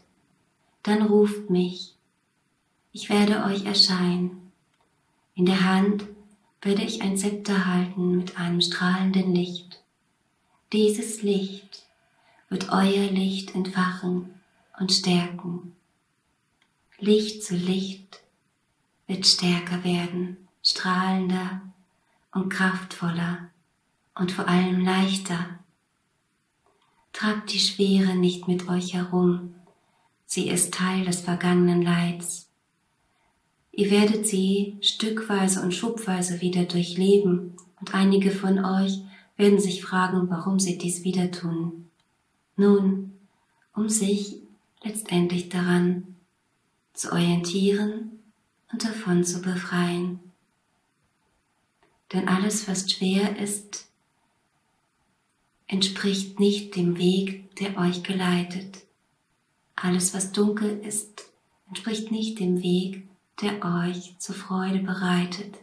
dann 0.85 1.03
ruft 1.03 1.51
mich. 1.51 1.97
Ich 2.93 3.11
werde 3.11 3.43
euch 3.43 3.65
erscheinen. 3.65 4.53
In 5.35 5.45
der 5.45 5.65
Hand 5.65 6.05
werde 6.63 6.83
ich 6.83 7.03
ein 7.03 7.17
Zepter 7.17 7.67
halten 7.67 8.17
mit 8.17 8.39
einem 8.39 8.61
strahlenden 8.61 9.35
Licht. 9.35 9.83
Dieses 10.73 11.21
Licht 11.21 11.85
wird 12.49 12.71
euer 12.71 13.11
Licht 13.11 13.57
entfachen 13.57 14.35
und 14.79 14.93
stärken. 14.93 15.75
Licht 17.01 17.45
zu 17.45 17.55
Licht 17.55 18.23
wird 19.07 19.25
stärker 19.25 19.85
werden, 19.85 20.49
strahlender 20.65 21.63
und 22.33 22.49
kraftvoller 22.49 23.51
und 24.17 24.33
vor 24.33 24.49
allem 24.49 24.85
leichter 24.85 25.59
Tragt 27.13 27.53
die 27.53 27.61
Schwere 27.61 28.17
nicht 28.17 28.49
mit 28.49 28.69
euch 28.69 28.95
herum. 28.95 29.55
Sie 30.27 30.49
ist 30.49 30.75
Teil 30.75 31.05
des 31.05 31.21
vergangenen 31.21 31.83
Leids. 31.83 32.49
Ihr 33.73 33.91
werdet 33.91 34.27
sie 34.27 34.77
stückweise 34.81 35.63
und 35.63 35.73
schubweise 35.73 36.41
wieder 36.41 36.65
durchleben 36.65 37.55
und 37.81 37.95
einige 37.95 38.33
von 38.33 38.65
euch 38.65 39.03
werden 39.37 39.61
sich 39.61 39.83
fragen, 39.83 40.29
warum 40.31 40.59
sie 40.59 40.79
dies 40.79 41.05
wieder 41.05 41.31
tun. 41.31 41.89
Nun, 42.57 43.13
um 43.73 43.89
sich 43.89 44.37
letztendlich 44.83 45.49
daran 45.49 46.08
zu 46.99 47.13
orientieren 47.13 48.19
und 48.73 48.85
davon 48.85 49.25
zu 49.25 49.41
befreien. 49.41 50.19
Denn 52.13 52.27
alles, 52.27 52.67
was 52.67 52.91
schwer 52.91 53.39
ist, 53.39 53.87
entspricht 55.69 56.41
nicht 56.41 56.75
dem 56.75 56.99
Weg, 56.99 57.55
der 57.57 57.79
euch 57.79 58.03
geleitet. 58.03 58.79
Alles, 59.77 60.13
was 60.13 60.33
dunkel 60.33 60.81
ist, 60.81 61.31
entspricht 61.69 62.11
nicht 62.11 62.41
dem 62.41 62.63
Weg, 62.63 63.07
der 63.41 63.65
euch 63.65 64.19
zur 64.19 64.35
Freude 64.35 64.81
bereitet. 64.81 65.57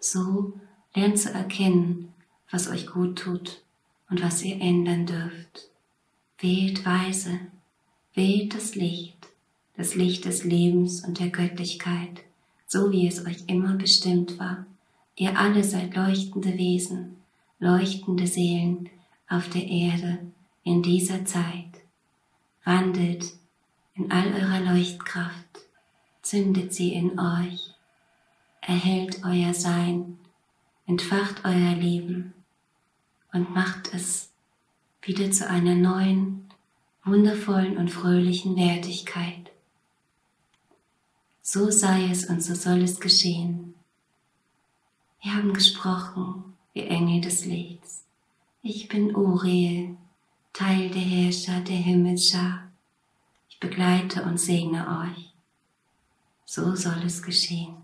So 0.00 0.58
lernt 0.94 1.20
zu 1.20 1.30
erkennen, 1.30 2.12
was 2.50 2.68
euch 2.68 2.88
gut 2.88 3.20
tut 3.20 3.62
und 4.10 4.22
was 4.22 4.42
ihr 4.42 4.60
ändern 4.60 5.06
dürft. 5.06 5.68
Wählt 6.38 6.84
weise, 6.84 7.38
wählt 8.14 8.54
das 8.54 8.74
Licht, 8.74 9.23
das 9.76 9.94
Licht 9.94 10.24
des 10.24 10.44
Lebens 10.44 11.04
und 11.04 11.18
der 11.18 11.30
Göttlichkeit, 11.30 12.22
so 12.66 12.92
wie 12.92 13.06
es 13.06 13.26
euch 13.26 13.44
immer 13.46 13.74
bestimmt 13.74 14.38
war. 14.38 14.66
Ihr 15.16 15.38
alle 15.38 15.64
seid 15.64 15.94
leuchtende 15.94 16.56
Wesen, 16.56 17.16
leuchtende 17.58 18.26
Seelen 18.26 18.88
auf 19.28 19.48
der 19.48 19.66
Erde 19.66 20.18
in 20.62 20.82
dieser 20.82 21.24
Zeit. 21.24 21.82
Wandelt 22.64 23.32
in 23.94 24.10
all 24.10 24.32
eurer 24.32 24.74
Leuchtkraft, 24.74 25.60
zündet 26.22 26.72
sie 26.72 26.94
in 26.94 27.18
euch, 27.18 27.74
erhält 28.60 29.20
euer 29.24 29.54
Sein, 29.54 30.18
entfacht 30.86 31.44
euer 31.44 31.74
Leben 31.74 32.32
und 33.32 33.54
macht 33.54 33.92
es 33.94 34.30
wieder 35.02 35.30
zu 35.30 35.48
einer 35.48 35.74
neuen, 35.74 36.48
wundervollen 37.04 37.76
und 37.76 37.90
fröhlichen 37.90 38.56
Wertigkeit. 38.56 39.53
So 41.46 41.70
sei 41.70 42.08
es 42.10 42.24
und 42.24 42.42
so 42.42 42.54
soll 42.54 42.80
es 42.80 42.98
geschehen. 42.98 43.74
Wir 45.20 45.34
haben 45.34 45.52
gesprochen, 45.52 46.56
ihr 46.72 46.88
Engel 46.88 47.20
des 47.20 47.44
Lichts. 47.44 48.02
Ich 48.62 48.88
bin 48.88 49.14
Uriel, 49.14 49.94
Teil 50.54 50.88
der 50.88 51.02
Herrscher 51.02 51.60
der 51.60 51.76
Himmelsschar. 51.76 52.72
Ich 53.50 53.60
begleite 53.60 54.22
und 54.22 54.40
segne 54.40 54.88
euch. 55.02 55.34
So 56.46 56.74
soll 56.74 57.02
es 57.04 57.22
geschehen. 57.22 57.76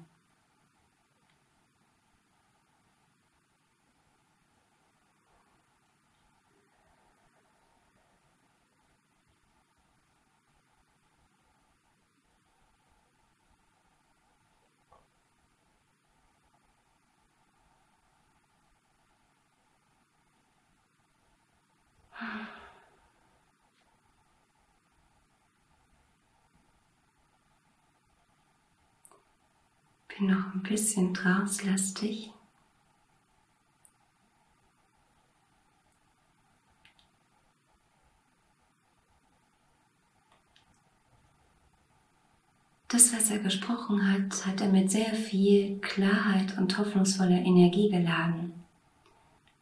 Bin 30.20 30.28
noch 30.28 30.54
ein 30.54 30.62
bisschen 30.62 31.14
trance-lastig. 31.14 32.30
Das, 42.88 43.14
was 43.14 43.30
er 43.30 43.38
gesprochen 43.38 44.12
hat, 44.12 44.44
hat 44.44 44.60
er 44.60 44.68
mit 44.68 44.90
sehr 44.90 45.14
viel 45.14 45.78
Klarheit 45.78 46.58
und 46.58 46.76
hoffnungsvoller 46.76 47.30
Energie 47.30 47.88
geladen. 47.88 48.52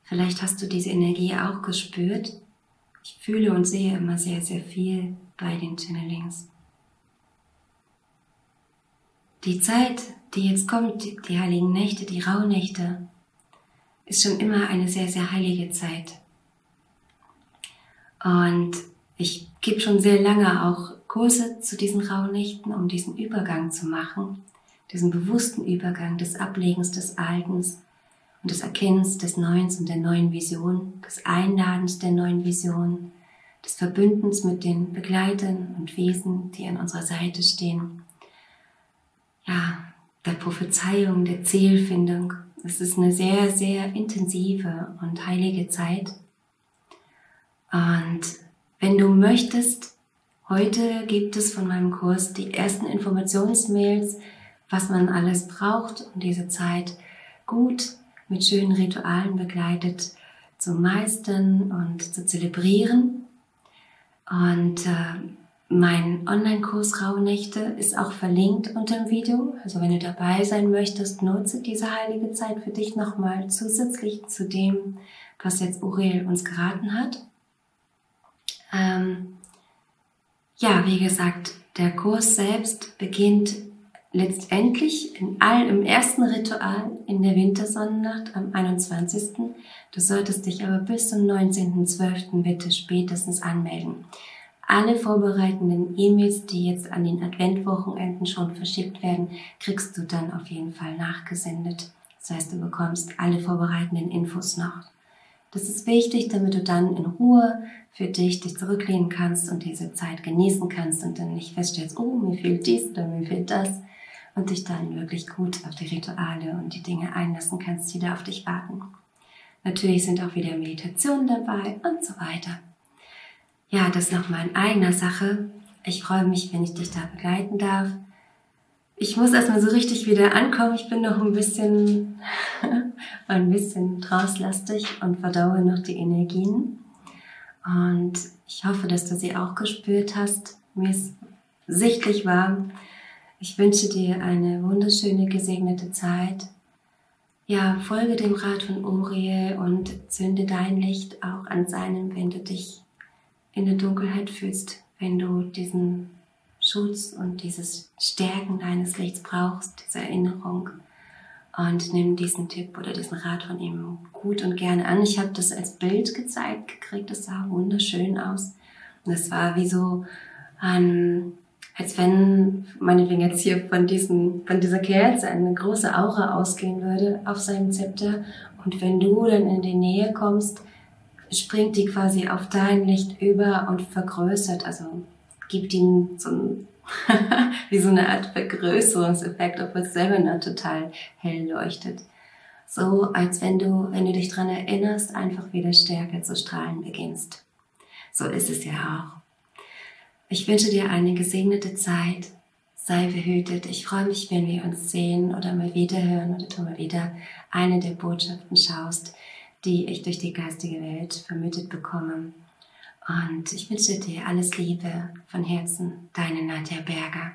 Vielleicht 0.02 0.42
hast 0.42 0.60
du 0.60 0.66
diese 0.66 0.90
Energie 0.90 1.36
auch 1.36 1.62
gespürt. 1.62 2.32
Ich 3.04 3.16
fühle 3.20 3.52
und 3.52 3.64
sehe 3.64 3.96
immer 3.96 4.18
sehr, 4.18 4.42
sehr 4.42 4.64
viel 4.64 5.16
bei 5.36 5.56
den 5.56 5.76
Channelings. 5.76 6.48
Die 9.44 9.60
Zeit, 9.60 10.02
die 10.34 10.48
jetzt 10.48 10.68
kommt, 10.68 11.04
die 11.28 11.38
heiligen 11.38 11.72
Nächte, 11.72 12.04
die 12.04 12.20
Rauhnächte, 12.20 13.06
ist 14.04 14.22
schon 14.22 14.40
immer 14.40 14.68
eine 14.68 14.88
sehr, 14.88 15.08
sehr 15.08 15.30
heilige 15.30 15.70
Zeit. 15.70 16.18
Und 18.24 18.72
ich 19.16 19.48
gebe 19.60 19.80
schon 19.80 20.00
sehr 20.00 20.20
lange 20.20 20.64
auch 20.66 20.92
Kurse 21.06 21.60
zu 21.60 21.76
diesen 21.76 22.00
Rauhnächten, 22.00 22.74
um 22.74 22.88
diesen 22.88 23.16
Übergang 23.16 23.70
zu 23.70 23.86
machen, 23.86 24.42
diesen 24.92 25.10
bewussten 25.10 25.64
Übergang 25.64 26.18
des 26.18 26.36
Ablegens 26.36 26.90
des 26.90 27.16
Altens 27.16 27.80
und 28.42 28.50
des 28.50 28.60
Erkennens 28.60 29.18
des 29.18 29.36
Neuen 29.36 29.68
und 29.68 29.88
der 29.88 29.96
neuen 29.96 30.32
Vision, 30.32 31.00
des 31.06 31.24
Einladens 31.24 31.98
der 31.98 32.10
neuen 32.10 32.44
Vision, 32.44 33.12
des 33.64 33.74
Verbündens 33.74 34.44
mit 34.44 34.64
den 34.64 34.92
Begleitern 34.92 35.76
und 35.78 35.96
Wesen, 35.96 36.50
die 36.52 36.66
an 36.66 36.76
unserer 36.76 37.02
Seite 37.02 37.42
stehen. 37.42 38.02
Ja, 39.48 39.78
der 40.26 40.32
Prophezeiung, 40.32 41.24
der 41.24 41.42
Zielfindung. 41.42 42.34
Es 42.64 42.82
ist 42.82 42.98
eine 42.98 43.12
sehr, 43.12 43.50
sehr 43.50 43.94
intensive 43.94 44.94
und 45.00 45.26
heilige 45.26 45.68
Zeit. 45.68 46.12
Und 47.72 48.20
wenn 48.78 48.98
du 48.98 49.08
möchtest, 49.08 49.96
heute 50.50 51.06
gibt 51.06 51.34
es 51.36 51.54
von 51.54 51.66
meinem 51.66 51.92
Kurs 51.92 52.34
die 52.34 52.52
ersten 52.52 52.84
Informationsmails, 52.84 54.18
was 54.68 54.90
man 54.90 55.08
alles 55.08 55.48
braucht, 55.48 56.04
um 56.14 56.20
diese 56.20 56.48
Zeit 56.48 56.98
gut 57.46 57.96
mit 58.28 58.44
schönen 58.44 58.72
Ritualen 58.72 59.36
begleitet 59.36 60.12
zu 60.58 60.74
meistern 60.74 61.72
und 61.72 62.02
zu 62.02 62.26
zelebrieren. 62.26 63.24
Und 64.28 64.84
äh, 64.84 65.37
mein 65.68 66.26
Online-Kurs 66.26 67.02
Rauhnächte 67.02 67.60
ist 67.60 67.96
auch 67.96 68.12
verlinkt 68.12 68.74
unter 68.74 68.96
dem 68.96 69.10
Video. 69.10 69.54
Also 69.62 69.80
wenn 69.80 69.90
du 69.90 69.98
dabei 69.98 70.42
sein 70.42 70.70
möchtest, 70.70 71.22
nutze 71.22 71.62
diese 71.62 71.94
heilige 71.94 72.32
Zeit 72.32 72.64
für 72.64 72.70
dich 72.70 72.96
nochmal 72.96 73.50
zusätzlich 73.50 74.26
zu 74.28 74.48
dem, 74.48 74.96
was 75.42 75.60
jetzt 75.60 75.82
Uriel 75.82 76.26
uns 76.26 76.44
geraten 76.44 76.94
hat. 76.94 77.22
Ähm, 78.72 79.36
ja, 80.56 80.86
wie 80.86 80.98
gesagt, 80.98 81.52
der 81.76 81.94
Kurs 81.94 82.34
selbst 82.34 82.96
beginnt 82.96 83.56
letztendlich 84.10 85.20
in 85.20 85.36
all, 85.38 85.68
im 85.68 85.82
ersten 85.84 86.22
Ritual 86.22 86.90
in 87.06 87.22
der 87.22 87.36
Wintersonnennacht 87.36 88.34
am 88.34 88.54
21. 88.54 89.36
Du 89.92 90.00
solltest 90.00 90.46
dich 90.46 90.64
aber 90.64 90.78
bis 90.78 91.10
zum 91.10 91.26
19.12. 91.26 92.42
bitte 92.42 92.70
spätestens 92.70 93.42
anmelden 93.42 94.06
alle 94.68 94.96
vorbereitenden 94.96 95.98
E-Mails, 95.98 96.44
die 96.44 96.66
jetzt 96.66 96.92
an 96.92 97.02
den 97.02 97.22
Adventwochenenden 97.22 98.26
schon 98.26 98.54
verschickt 98.54 99.02
werden, 99.02 99.30
kriegst 99.58 99.96
du 99.96 100.02
dann 100.02 100.30
auf 100.30 100.46
jeden 100.48 100.74
Fall 100.74 100.94
nachgesendet. 100.98 101.90
Das 102.20 102.30
heißt, 102.30 102.52
du 102.52 102.60
bekommst 102.60 103.18
alle 103.18 103.40
vorbereitenden 103.40 104.10
Infos 104.10 104.58
noch. 104.58 104.82
Das 105.52 105.62
ist 105.70 105.86
wichtig, 105.86 106.28
damit 106.28 106.52
du 106.52 106.62
dann 106.62 106.94
in 106.98 107.06
Ruhe 107.06 107.62
für 107.92 108.08
dich 108.08 108.40
dich 108.40 108.58
zurücklehnen 108.58 109.08
kannst 109.08 109.50
und 109.50 109.64
diese 109.64 109.94
Zeit 109.94 110.22
genießen 110.22 110.68
kannst 110.68 111.02
und 111.02 111.18
dann 111.18 111.34
nicht 111.34 111.54
feststellst, 111.54 111.98
oh, 111.98 112.18
mir 112.18 112.36
fehlt 112.36 112.66
dies 112.66 112.90
oder 112.90 113.08
mir 113.08 113.26
fehlt 113.26 113.50
das 113.50 113.70
und 114.34 114.50
dich 114.50 114.64
dann 114.64 114.94
wirklich 114.96 115.26
gut 115.26 115.66
auf 115.66 115.74
die 115.76 115.86
Rituale 115.86 116.50
und 116.62 116.74
die 116.74 116.82
Dinge 116.82 117.16
einlassen 117.16 117.58
kannst, 117.58 117.94
die 117.94 118.00
da 118.00 118.12
auf 118.12 118.22
dich 118.22 118.44
warten. 118.44 118.82
Natürlich 119.64 120.04
sind 120.04 120.22
auch 120.22 120.34
wieder 120.34 120.58
Meditationen 120.58 121.26
dabei 121.26 121.80
und 121.82 122.04
so 122.04 122.12
weiter 122.20 122.58
ja, 123.70 123.90
das 123.90 124.12
nochmal 124.12 124.48
in 124.48 124.56
eigener 124.56 124.92
Sache. 124.92 125.50
Ich 125.84 126.02
freue 126.02 126.24
mich, 126.24 126.52
wenn 126.52 126.64
ich 126.64 126.74
dich 126.74 126.90
da 126.90 127.00
begleiten 127.14 127.58
darf. 127.58 127.88
Ich 128.96 129.16
muss 129.16 129.32
erstmal 129.32 129.60
so 129.60 129.70
richtig 129.70 130.06
wieder 130.06 130.34
ankommen. 130.34 130.74
Ich 130.74 130.88
bin 130.88 131.02
noch 131.02 131.20
ein 131.20 131.32
bisschen, 131.32 132.20
ein 133.28 133.50
bisschen 133.50 134.00
trauslastig 134.00 135.02
und 135.02 135.20
verdaue 135.20 135.60
noch 135.60 135.78
die 135.78 135.96
Energien. 135.96 136.78
Und 137.64 138.18
ich 138.46 138.64
hoffe, 138.64 138.88
dass 138.88 139.08
du 139.08 139.16
sie 139.16 139.36
auch 139.36 139.54
gespürt 139.54 140.16
hast. 140.16 140.58
Mir 140.74 140.90
ist 140.90 141.14
sichtlich 141.66 142.24
warm. 142.26 142.70
Ich 143.38 143.58
wünsche 143.58 143.88
dir 143.88 144.20
eine 144.22 144.62
wunderschöne, 144.64 145.26
gesegnete 145.26 145.92
Zeit. 145.92 146.48
Ja, 147.46 147.78
folge 147.78 148.16
dem 148.16 148.34
Rat 148.34 148.64
von 148.64 148.84
Uriel 148.84 149.56
und 149.58 150.10
zünde 150.10 150.44
dein 150.44 150.80
Licht 150.80 151.22
auch 151.22 151.46
an 151.46 151.68
seinem, 151.68 152.16
wenn 152.16 152.30
du 152.30 152.38
dich 152.40 152.82
in 153.58 153.66
der 153.66 153.74
Dunkelheit 153.74 154.30
fühlst, 154.30 154.84
wenn 155.00 155.18
du 155.18 155.42
diesen 155.42 156.10
Schutz 156.60 157.12
und 157.12 157.42
dieses 157.42 157.90
Stärken 157.98 158.60
deines 158.60 158.98
Lichts 158.98 159.20
brauchst, 159.20 159.84
diese 159.86 159.98
Erinnerung. 159.98 160.70
Und 161.56 161.92
nimm 161.92 162.14
diesen 162.14 162.48
Tipp 162.48 162.78
oder 162.78 162.92
diesen 162.92 163.18
Rat 163.18 163.42
von 163.42 163.58
ihm 163.58 163.98
gut 164.12 164.44
und 164.44 164.56
gerne 164.56 164.86
an. 164.86 165.02
Ich 165.02 165.18
habe 165.18 165.30
das 165.34 165.50
als 165.50 165.72
Bild 165.72 166.14
gezeigt 166.14 166.68
gekriegt, 166.68 167.10
das 167.10 167.24
sah 167.24 167.46
wunderschön 167.48 168.16
aus. 168.16 168.54
Und 169.04 169.12
es 169.12 169.28
war 169.32 169.56
wie 169.56 169.68
so 169.68 170.04
ein, 170.60 171.32
als 171.76 171.98
wenn 171.98 172.66
meinetwegen 172.78 173.22
jetzt 173.22 173.40
hier 173.40 173.66
von, 173.68 173.88
diesem, 173.88 174.46
von 174.46 174.60
dieser 174.60 174.78
Kerze 174.78 175.28
eine 175.28 175.52
große 175.52 175.98
Aura 175.98 176.36
ausgehen 176.38 176.80
würde 176.80 177.20
auf 177.24 177.38
seinem 177.38 177.72
Zepter. 177.72 178.24
Und 178.64 178.80
wenn 178.80 179.00
du 179.00 179.26
dann 179.26 179.48
in 179.48 179.62
die 179.62 179.74
Nähe 179.74 180.12
kommst, 180.12 180.62
springt 181.32 181.76
die 181.76 181.86
quasi 181.86 182.28
auf 182.28 182.48
dein 182.48 182.84
Licht 182.84 183.20
über 183.20 183.66
und 183.68 183.82
vergrößert, 183.82 184.66
also 184.66 185.02
gibt 185.48 185.72
ihm 185.74 186.10
so 186.18 186.30
ein 186.30 186.68
Wie 187.70 187.78
so 187.78 187.88
eine 187.88 188.08
Art 188.08 188.26
Vergrößerungseffekt, 188.26 189.60
obwohl 189.60 189.82
es 189.82 189.92
selber 189.92 190.18
noch 190.18 190.40
total 190.40 190.92
hell 191.18 191.48
leuchtet. 191.48 192.00
So 192.66 193.12
als 193.12 193.40
wenn 193.40 193.58
du, 193.58 193.88
wenn 193.90 194.06
du 194.06 194.12
dich 194.12 194.28
dran 194.28 194.48
erinnerst, 194.48 195.14
einfach 195.14 195.52
wieder 195.52 195.72
stärker 195.72 196.22
zu 196.22 196.36
strahlen 196.36 196.82
beginnst. 196.82 197.44
So 198.12 198.26
ist 198.26 198.50
es 198.50 198.64
ja 198.64 198.72
auch. 198.72 199.18
Ich 200.28 200.46
wünsche 200.48 200.70
dir 200.70 200.90
eine 200.90 201.14
gesegnete 201.14 201.74
Zeit. 201.74 202.28
Sei 202.74 203.06
behütet. 203.06 203.66
Ich 203.66 203.86
freue 203.86 204.06
mich, 204.06 204.30
wenn 204.30 204.46
wir 204.46 204.64
uns 204.64 204.90
sehen 204.90 205.34
oder 205.34 205.54
mal 205.54 205.74
wieder 205.74 206.02
hören 206.02 206.34
oder 206.34 206.46
du 206.46 206.62
mal 206.62 206.78
wieder 206.78 207.12
eine 207.50 207.80
der 207.80 207.90
Botschaften 207.90 208.56
schaust, 208.56 209.14
die 209.64 209.86
ich 209.86 210.02
durch 210.02 210.18
die 210.18 210.32
geistige 210.32 210.80
Welt 210.80 211.14
vermittelt 211.26 211.68
bekomme. 211.68 212.32
Und 213.08 213.52
ich 213.52 213.70
wünsche 213.70 213.98
dir 213.98 214.26
alles 214.26 214.56
Liebe 214.58 215.10
von 215.26 215.42
Herzen, 215.44 216.10
deine 216.12 216.42
Nadja 216.42 216.80
Berger. 216.82 217.32